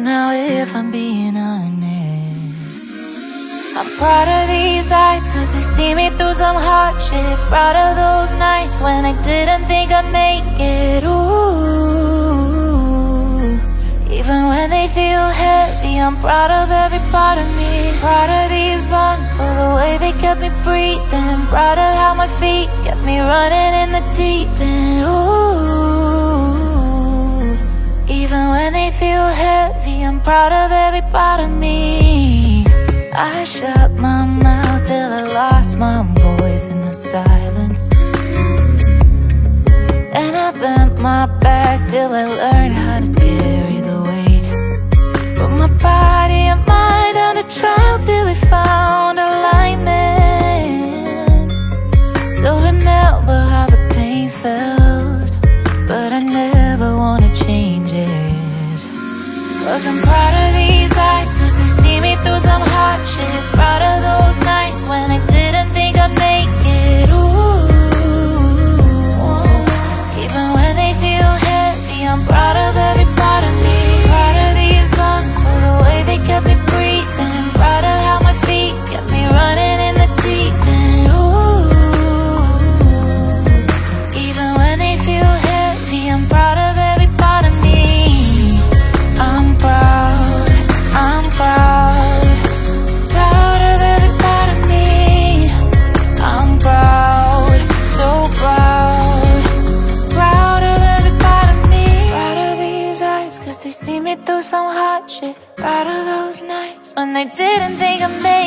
But 0.00 0.06
now 0.06 0.32
if 0.32 0.74
I'm 0.74 0.90
being 0.90 1.36
honest 1.36 2.88
I'm 3.76 3.90
proud 4.00 4.28
of 4.28 4.48
these 4.48 4.90
eyes 4.90 5.28
Cause 5.28 5.52
they 5.52 5.60
see 5.60 5.94
me 5.94 6.08
through 6.16 6.32
some 6.32 6.56
hardship. 6.56 7.36
Proud 7.52 7.76
of 7.76 7.96
those 8.00 8.30
nights 8.38 8.80
when 8.80 9.04
I 9.04 9.12
didn't 9.20 9.66
think 9.66 9.92
I'd 9.92 10.10
make 10.10 10.58
it. 10.58 11.04
Ooh. 11.04 11.20
Even 14.10 14.46
when 14.46 14.70
they 14.70 14.88
feel 14.88 15.28
heavy 15.28 16.00
I'm 16.00 16.16
proud 16.16 16.50
of 16.50 16.70
every 16.70 17.02
part 17.12 17.36
of 17.36 17.46
me. 17.60 17.92
Proud 18.00 18.30
of 18.40 18.48
these 18.48 18.82
lungs 18.88 19.30
for 19.36 19.52
the 19.60 19.74
way 19.76 19.98
they 19.98 20.12
kept 20.18 20.40
me 20.40 20.48
breathing. 20.64 21.44
Proud 21.52 21.76
of 21.76 21.92
how 22.00 22.14
my 22.14 22.26
feet 22.40 22.70
kept 22.84 23.02
me 23.02 23.20
running 23.20 23.74
in 23.82 23.92
the 23.92 24.00
deep 24.16 24.48
end. 24.60 25.04
Ooh. 25.04 25.39
Even 28.30 28.48
when 28.50 28.72
they 28.74 28.92
feel 28.92 29.26
heavy, 29.26 30.04
I'm 30.04 30.20
proud 30.22 30.52
of 30.52 30.70
every 30.70 31.02
part 31.10 31.40
of 31.40 31.50
me. 31.50 32.64
I 33.12 33.42
shut 33.42 33.90
my 33.98 34.24
mouth 34.24 34.86
till 34.86 35.12
I 35.12 35.22
lost 35.22 35.76
my 35.76 36.04
voice 36.14 36.68
in 36.68 36.80
the 36.84 36.92
silence. 36.92 37.88
And 40.14 40.36
I 40.46 40.52
bent 40.52 41.00
my 41.00 41.26
back 41.40 41.88
till 41.88 42.12
I 42.14 42.26
learned 42.26 42.74
how 42.74 43.00
to 43.00 43.08
carry 43.18 43.80
the 43.80 44.00
weight. 44.08 44.46
Put 45.36 45.50
my 45.50 45.66
body 45.82 46.46
and 46.52 46.64
mind 46.64 47.16
on 47.18 47.36
a 47.36 47.42
trial 47.50 47.98
till 47.98 48.26
they 48.26 48.36
found 48.36 49.18
alignment. 49.18 49.90
Still 52.24 52.62
remember 52.62 53.44
how 53.50 53.66
the 53.66 53.88
pain 53.92 54.28
felt. 54.28 54.79
Cause 59.80 59.88
I'm 59.88 60.02
proud 60.02 60.34
of 60.34 60.52
these 60.60 60.92
eyes. 60.92 61.32
Cause 61.40 61.56
they 61.56 61.66
see 61.80 62.00
me 62.02 62.14
through 62.16 62.40
some 62.40 62.60
hot 62.60 63.00
shit. 63.08 63.40
Proud 63.56 63.80
of 63.80 63.98
those 64.08 64.36
nights 64.44 64.84
when 64.84 65.10
I 65.10 65.26
didn't 65.26 65.72
think 65.72 65.96
I'd 65.96 66.12
make 66.18 66.52
it. 66.68 67.08
Ooh, 67.08 67.64
even 70.20 70.52
when 70.52 70.76
they 70.76 70.92
feel 71.00 71.32
heavy 71.48 72.06
I'm 72.06 72.26
proud 72.26 72.56
of 72.56 72.76
every 72.76 73.09
I 107.20 107.24
didn't 107.24 107.76
think 107.76 108.02
I 108.02 108.06
made 108.22 108.39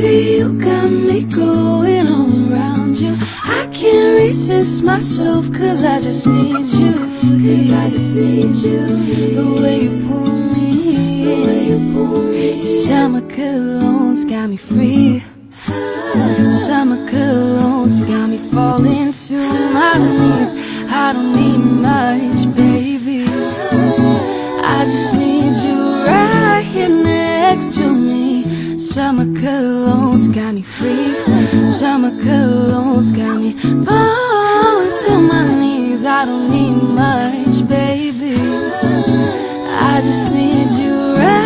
Baby, 0.00 0.38
you 0.38 0.52
got 0.54 0.90
me 0.90 1.24
going 1.24 2.06
all 2.08 2.50
around 2.50 2.98
you. 2.98 3.14
I 3.44 3.68
can't 3.70 4.16
resist 4.16 4.82
myself 4.82 5.52
cause 5.52 5.84
I 5.84 6.00
just 6.00 6.26
need 6.26 6.64
you. 6.80 6.94
Cause 7.44 7.70
I 7.70 7.90
just 7.90 8.16
need 8.16 8.56
you. 8.56 8.80
The 9.36 9.60
way 9.60 9.80
you 9.84 10.08
pull 10.08 10.32
me 10.54 11.24
The 11.24 11.44
way 11.44 11.64
you 11.68 11.92
pull 11.92 12.22
me 12.22 12.66
Summer 12.66 13.20
colognes 13.20 14.26
got 14.26 14.48
me 14.48 14.56
free. 14.56 15.18
Summer 16.50 17.06
colognes 17.06 18.00
got 18.06 18.30
me 18.30 18.38
falling 18.38 19.12
to 19.12 19.36
my 19.74 19.98
knees. 19.98 20.54
I 20.90 21.12
don't 21.12 21.36
need 21.36 21.58
much, 21.58 22.56
baby. 22.56 23.24
I 24.64 24.84
just 24.86 25.14
need 25.14 25.52
you 25.62 26.06
right 26.06 26.64
here 26.64 26.88
next 26.88 27.74
to 27.74 27.92
me. 27.92 28.09
Summer 28.80 29.26
colognes 29.26 30.34
got 30.34 30.54
me 30.54 30.62
free. 30.62 31.12
Summer 31.66 32.12
colognes 32.12 33.14
got 33.14 33.38
me 33.38 33.52
falling 33.84 34.92
to 35.04 35.18
my 35.20 35.44
knees. 35.60 36.06
I 36.06 36.24
don't 36.24 36.50
need 36.50 36.72
much, 36.72 37.68
baby. 37.68 38.36
I 39.68 40.00
just 40.02 40.32
need 40.32 40.70
you 40.82 41.14
right. 41.18 41.39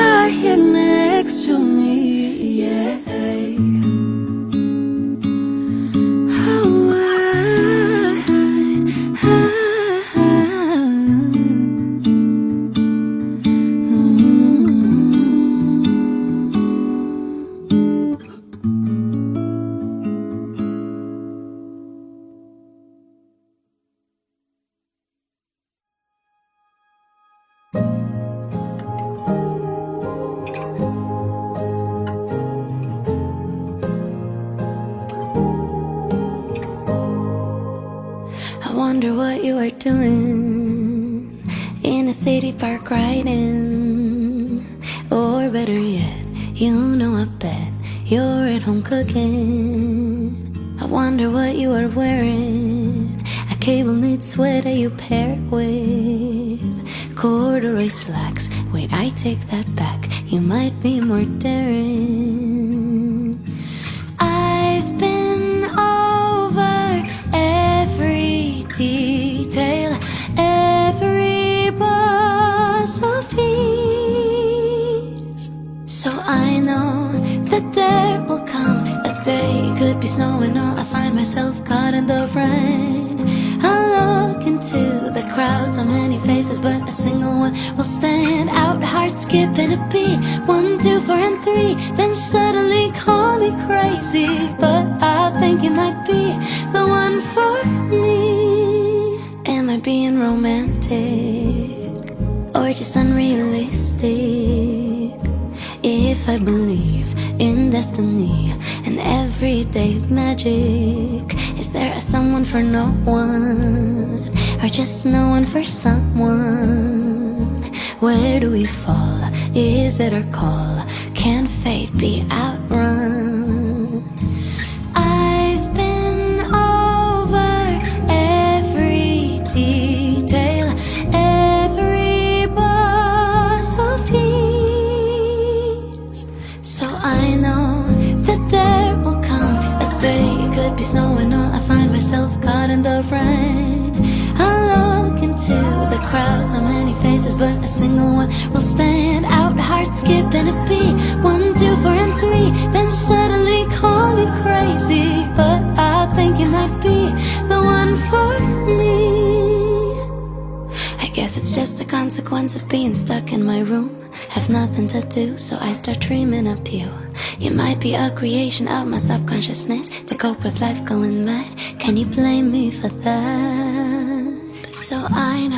Be 80.05 80.09
snowing 80.09 80.59
or 80.59 80.78
I 80.78 80.84
find 80.84 81.14
myself 81.14 81.64
caught 81.64 81.94
in 81.94 82.07
the 82.07 82.28
rain. 82.34 83.16
I'll 83.62 83.86
look 83.96 84.46
into 84.46 84.82
the 85.16 85.24
crowd, 85.32 85.72
so 85.74 85.82
many 85.82 86.18
faces, 86.18 86.61
but 86.61 86.86
a 86.86 86.92
single 86.92 87.38
one 87.44 87.55
will 87.76 87.90
stand 87.98 88.50
out. 88.50 88.82
Heart 88.82 89.18
skipping 89.18 89.72
a 89.72 89.80
beat, 89.90 90.18
one, 90.44 90.78
two, 90.78 91.00
four, 91.07 91.16
and 91.28 91.38
three. 91.42 91.72
Then 91.96 92.14
suddenly 92.14 92.92
call 92.92 93.38
me 93.38 93.50
crazy, 93.66 94.28
but 94.64 94.84
I 95.00 95.40
think 95.40 95.64
it 95.64 95.74
might 95.82 96.00
be 96.07 96.22
the 96.74 96.84
one 97.02 97.22
for 97.32 97.57
me. 97.88 99.16
Am 99.46 99.70
I 99.70 99.78
being 99.78 100.18
romantic 100.20 102.12
or 102.55 102.74
just 102.74 102.94
unrealistic? 102.96 104.05
If 105.82 106.28
I 106.28 106.38
believe 106.38 107.23
in 107.39 107.70
destiny 107.70 108.53
and 108.85 108.99
everyday 109.01 109.99
magic, 110.11 111.35
is 111.59 111.70
there 111.72 111.95
a 111.97 112.01
someone 112.01 112.45
for 112.45 112.62
no 112.62 112.87
one 113.05 114.28
or 114.62 114.68
just 114.68 115.07
no 115.07 115.28
one 115.28 115.45
for 115.45 115.64
someone? 115.64 117.62
Where 118.01 118.41
do 118.41 118.51
we 118.51 118.66
fall? 118.66 119.20
Is 119.55 120.01
it 120.01 120.12
our 120.12 120.30
call? 120.32 120.85
Can 121.14 121.47
fate 121.47 121.97
be 121.97 122.24
outrun? 122.30 123.23
Crowd, 146.14 146.48
so 146.48 146.60
many 146.60 146.94
faces, 147.06 147.34
but 147.34 147.54
a 147.64 147.66
single 147.66 148.12
one 148.20 148.30
will 148.52 148.66
stand 148.74 149.24
out. 149.38 149.58
Heart 149.58 149.90
skipping 150.00 150.48
a 150.54 150.56
beat, 150.68 150.94
one, 151.30 151.46
two, 151.60 151.74
four, 151.82 151.96
and 152.04 152.14
three. 152.20 152.50
Then 152.74 152.88
suddenly 152.90 153.60
call 153.80 154.14
me 154.18 154.26
crazy, 154.42 155.08
but 155.40 155.60
I 155.96 155.98
think 156.16 156.38
it 156.38 156.50
might 156.58 156.76
be 156.88 157.00
the 157.50 157.60
one 157.78 157.92
for 158.08 158.32
me. 158.78 158.94
I 161.04 161.08
guess 161.16 161.36
it's 161.36 161.52
just 161.60 161.80
a 161.80 161.84
consequence 161.84 162.54
of 162.54 162.68
being 162.68 162.94
stuck 162.94 163.32
in 163.32 163.42
my 163.52 163.60
room. 163.70 163.90
Have 164.36 164.48
nothing 164.48 164.86
to 164.94 165.00
do, 165.18 165.36
so 165.36 165.58
I 165.68 165.72
start 165.72 165.98
dreaming 165.98 166.46
up 166.46 166.72
you. 166.72 166.88
You 167.38 167.50
might 167.50 167.80
be 167.80 167.94
a 167.94 168.14
creation 168.20 168.68
of 168.68 168.86
my 168.86 168.98
subconsciousness 168.98 169.88
to 170.08 170.14
cope 170.14 170.44
with 170.44 170.60
life 170.60 170.84
going 170.84 171.24
mad. 171.24 171.50
Can 171.80 171.96
you 171.96 172.06
blame 172.06 172.52
me 172.52 172.70
for 172.70 172.90
that? 173.06 174.34
So 174.74 174.96
I 175.08 175.46
know 175.46 175.53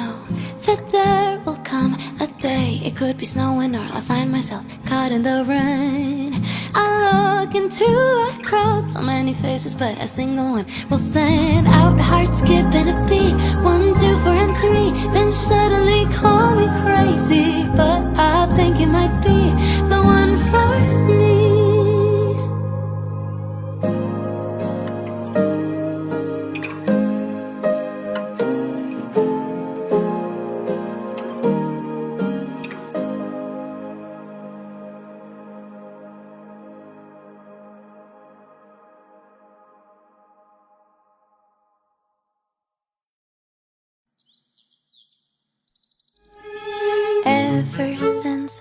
day. 2.39 2.81
It 2.85 2.97
could 2.97 3.17
be 3.17 3.25
snowing 3.25 3.75
or 3.75 3.87
I'll 3.93 4.01
find 4.01 4.31
myself 4.31 4.65
caught 4.85 5.13
in 5.13 5.23
the 5.23 5.45
rain. 5.47 6.43
I 6.75 7.45
look 7.45 7.55
into 7.55 7.85
the 7.85 8.43
crowd, 8.45 8.91
so 8.91 9.01
many 9.01 9.35
faces, 9.35 9.75
but 9.75 9.99
a 9.99 10.07
single 10.07 10.53
one 10.53 10.67
will 10.91 10.99
stand 10.99 11.67
out. 11.69 11.99
Heart 12.01 12.35
skipping 12.37 12.89
a 12.89 13.07
beat, 13.09 13.35
one, 13.63 13.95
two, 13.95 14.17
four, 14.23 14.35
and 14.35 14.57
three. 14.59 14.91
Then 15.13 15.31
suddenly 15.31 16.05
call 16.15 16.55
me 16.55 16.67
crazy, 16.83 17.67
but 17.77 18.03
I 18.19 18.55
think 18.57 18.81
it 18.81 18.87
might 18.87 19.21
be 19.23 19.39
the 19.89 20.01
one 20.03 20.37
for 20.37 21.13
me. 21.13 21.36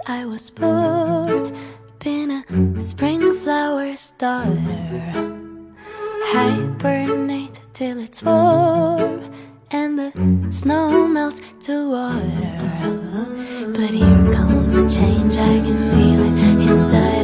I 0.07 0.23
was 0.25 0.51
born, 0.51 1.57
been 1.97 2.29
a 2.29 2.79
spring 2.79 3.33
flower's 3.39 4.11
daughter. 4.11 5.01
Hibernate 6.25 7.59
till 7.73 7.97
it's 7.99 8.21
warm 8.21 9.33
and 9.71 9.97
the 9.97 10.11
snow 10.51 11.07
melts 11.07 11.41
to 11.61 11.89
water. 11.89 13.71
But 13.71 13.89
here 13.89 14.31
comes 14.31 14.75
a 14.75 14.87
change, 14.87 15.37
I 15.37 15.59
can 15.65 15.79
feel 15.91 16.21
it 16.21 16.69
inside. 16.69 17.14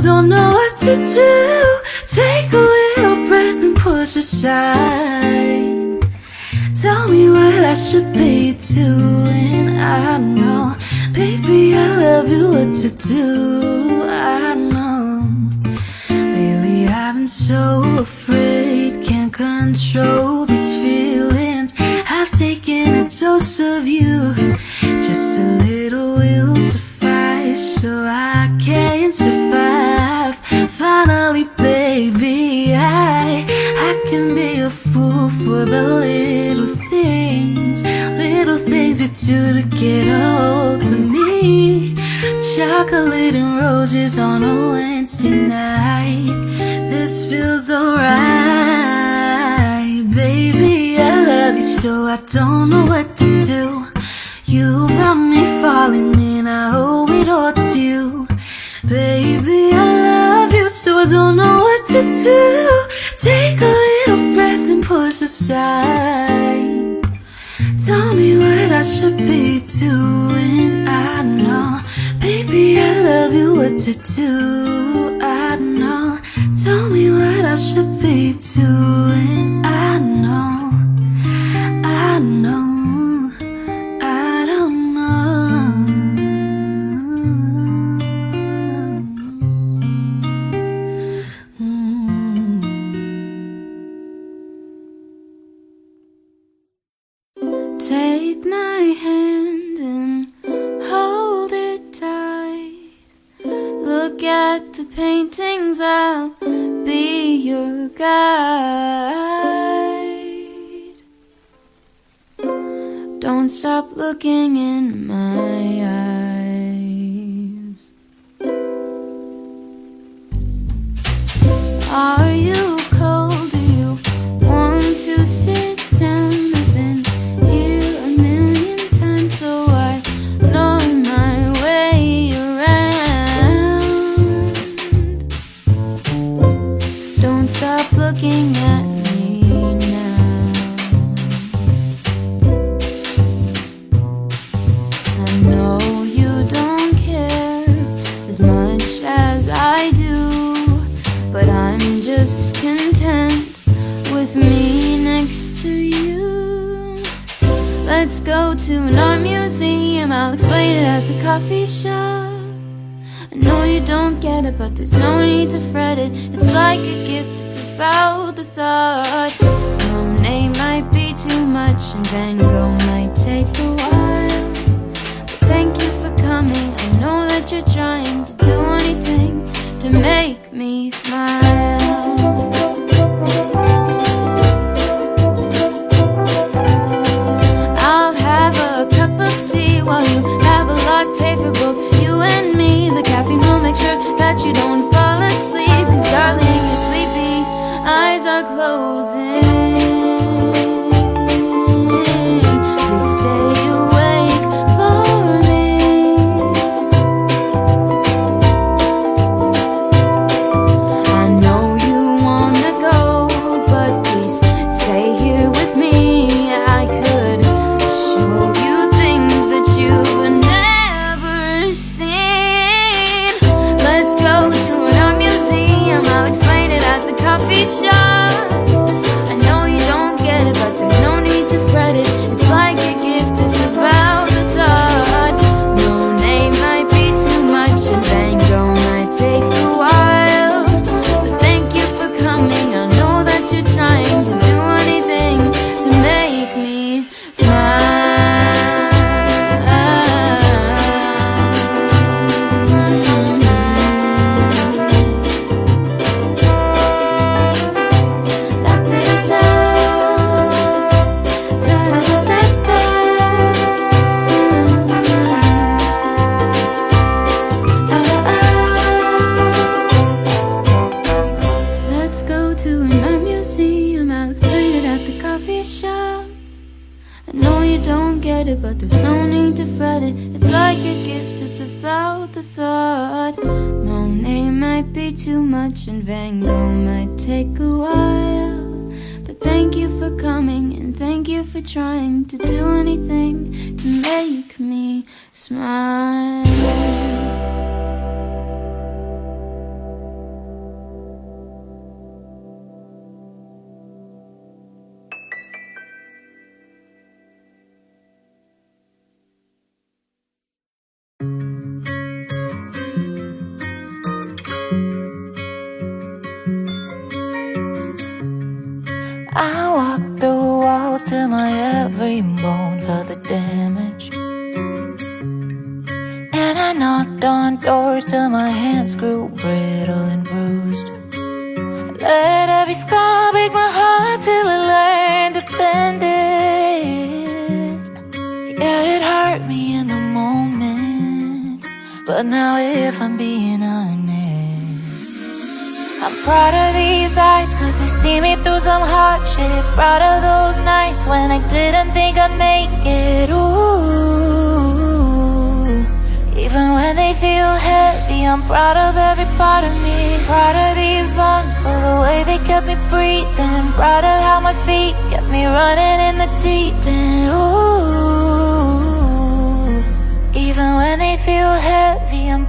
Don't 0.00 0.28
know 0.30 0.52
what 0.52 0.76
to 0.78 0.96
do. 0.96 1.80
Take 2.06 2.52
a 2.52 2.56
little 2.56 3.28
breath 3.28 3.62
and 3.62 3.76
push 3.76 4.16
aside. 4.16 6.00
Tell 6.80 7.08
me 7.08 7.28
what 7.28 7.62
I 7.64 7.74
should 7.74 8.12
be 8.14 8.54
doing. 8.54 9.78
I 9.78 10.16
know, 10.16 10.74
baby, 11.12 11.76
I 11.76 11.96
love 11.96 12.30
you. 12.30 12.48
What 12.48 12.74
to 12.76 12.88
do? 12.88 14.04
I 14.08 14.54
know. 14.54 15.28
Lately 16.08 16.86
I've 16.86 17.16
been 17.16 17.26
so 17.26 17.82
afraid, 17.98 19.04
can't 19.04 19.32
control 19.32 20.46
these 20.46 20.76
feelings. 20.76 21.74
I've 21.78 22.30
taken 22.32 22.94
a 22.94 23.08
dose 23.08 23.60
of 23.60 23.86
you, 23.86 24.32
just 24.80 25.38
a 25.38 25.44
little 25.64 26.14
will 26.14 26.56
suffice, 26.56 27.82
so 27.82 28.06
I 28.06 28.56
can 28.58 29.12
survive. 29.12 29.89
Finally, 30.80 31.44
baby, 31.58 32.72
I 32.74 33.44
I 33.76 34.02
can 34.08 34.34
be 34.34 34.60
a 34.60 34.70
fool 34.70 35.28
for 35.28 35.66
the 35.66 35.82
little 35.82 36.74
things, 36.88 37.82
little 37.82 38.56
things 38.56 39.02
you 39.02 39.08
do 39.28 39.60
to 39.60 39.68
get 39.76 40.06
a 40.08 40.18
hold 40.38 40.80
of 40.80 40.98
me. 40.98 41.96
Chocolate 42.56 43.34
and 43.34 43.58
roses 43.60 44.18
on 44.18 44.42
a 44.42 44.70
Wednesday 44.72 45.36
night. 45.36 46.32
This 46.88 47.26
feels 47.26 47.68
alright, 47.70 48.00
baby. 50.14 50.96
I 50.98 51.26
love 51.26 51.56
you 51.56 51.62
so 51.62 52.06
I 52.06 52.16
don't 52.32 52.70
know 52.70 52.86
what 52.86 53.16
to 53.16 53.40
do. 53.42 53.84
You 54.46 54.88
got 54.88 55.16
me 55.16 55.44
falling 55.60 56.16
and 56.16 56.48
I 56.48 56.72
owe 56.74 57.06
it 57.10 57.28
all 57.28 57.52
to 57.52 57.78
you. 57.78 58.26
Baby, 58.88 59.74
I 59.74 59.99
so 60.70 60.98
I 60.98 61.06
don't 61.06 61.34
know 61.36 61.60
what 61.60 61.86
to 61.88 62.00
do. 62.02 62.88
Take 63.16 63.60
a 63.60 63.66
little 63.66 64.34
breath 64.34 64.70
and 64.70 64.84
push 64.84 65.20
aside. 65.20 67.02
Tell 67.84 68.14
me 68.14 68.38
what 68.38 68.70
I 68.70 68.84
should 68.84 69.16
be 69.18 69.60
doing. 69.60 70.86
I 70.86 71.22
know, 71.22 71.80
baby, 72.20 72.78
I 72.78 73.00
love 73.00 73.34
you. 73.34 73.54
What 73.56 73.80
to 73.80 73.92
do? 74.16 75.18
I 75.20 75.56
know. 75.56 76.18
Tell 76.62 76.88
me 76.88 77.10
what 77.10 77.44
I 77.44 77.56
should 77.56 78.00
be 78.00 78.34
doing. 78.54 79.64
I 79.64 79.98
know, 79.98 80.70
I 81.84 82.18
know, 82.20 82.79
paintings, 105.30 105.80
I'll 105.80 106.34
be 106.84 107.36
your 107.36 107.88
guide. 107.90 108.10
Don't 113.20 113.48
stop 113.48 113.92
looking 113.96 114.56
in 114.56 115.06
my 115.06 115.84
eyes. 117.74 117.92
Are 121.92 122.32
you 122.32 122.69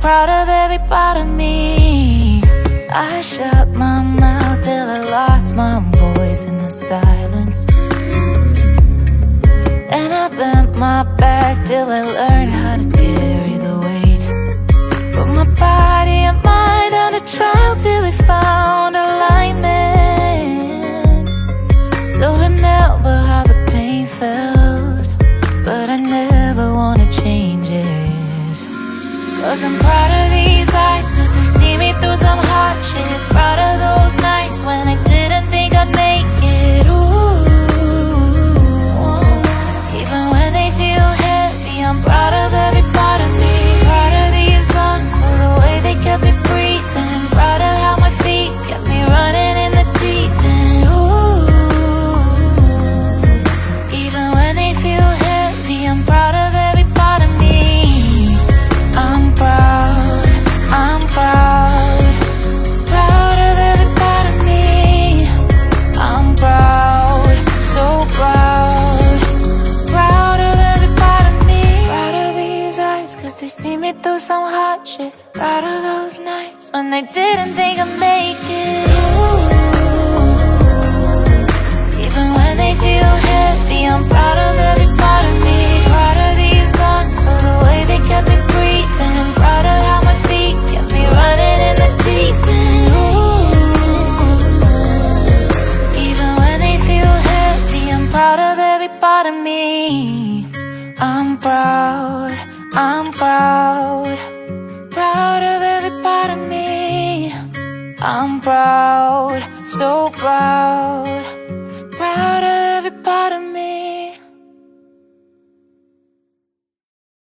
proud 0.02 0.30
of 0.30 0.50
every 0.50 0.80
part 0.90 1.16
of 1.16 1.28
me. 1.28 2.42
I 2.90 3.22
shut 3.22 3.70
my 3.70 4.02
mouth 4.02 4.64
till 4.64 4.90
I 4.90 5.00
lost 5.18 5.54
my 5.56 5.80
voice 5.92 6.44
in 6.44 6.58
the 6.58 6.70
silence. 6.70 7.68
And 10.00 10.12
I 10.24 10.28
bent 10.30 10.76
my 10.76 11.04
back 11.18 11.64
till 11.66 11.88
I 11.90 12.02
learned 12.02 12.52
how 12.52 12.78
to 12.78 12.86
carry 12.98 13.58
the 13.66 13.76
weight. 13.86 14.24
Put 15.16 15.28
my 15.28 15.46
body 15.66 16.20
and 16.30 16.42
mind 16.44 16.94
under 16.96 17.24
trial 17.26 17.76
till 17.76 18.02
they 18.02 18.12
found 18.12 18.96
alignment. 18.96 19.70
Still 22.10 22.36
remember 22.48 23.16
how 23.30 23.44
the 23.44 23.56
pain 23.72 24.08
felt. 24.08 24.61
Cause 29.52 29.64
I'm 29.66 29.78
proud 29.80 30.12
of 30.22 30.32
these 30.32 30.74
eyes 30.74 31.12
Cause 31.12 31.36
they 31.36 31.44
see 31.60 31.76
me 31.78 31.92
through 32.00 32.16
some 32.16 32.40
hot 32.40 32.78
shit. 32.90 33.20
Proud 33.36 33.60
of 33.60 33.76
those 33.86 34.14
nights 34.24 34.64
when 34.64 34.88
I 34.88 34.96
didn't 35.04 35.48
think 35.52 35.76
I'd 35.76 35.92
make 35.92 36.40
it. 36.40 36.88
Ooh, 36.88 37.44
even 40.00 40.22
when 40.32 40.50
they 40.54 40.70
feel 40.80 41.10
heavy 41.28 41.84
I'm 41.84 42.00
proud 42.02 42.34
of 42.34 42.41
And 76.94 77.08
I 77.08 77.10
didn't 77.10 77.54
think 77.54 77.80
I'd 77.80 78.00
make 78.02 78.36
it 78.50 78.90
Ooh. 79.16 79.48
Even 82.04 82.34
when 82.34 82.58
they 82.58 82.74
feel 82.84 83.14
heavy, 83.32 83.86
I'm 83.88 84.04
proud 84.10 84.38
of 84.38 84.51
I'm 108.04 108.42
proud, 108.42 109.44
so 109.64 110.10
proud. 110.10 111.21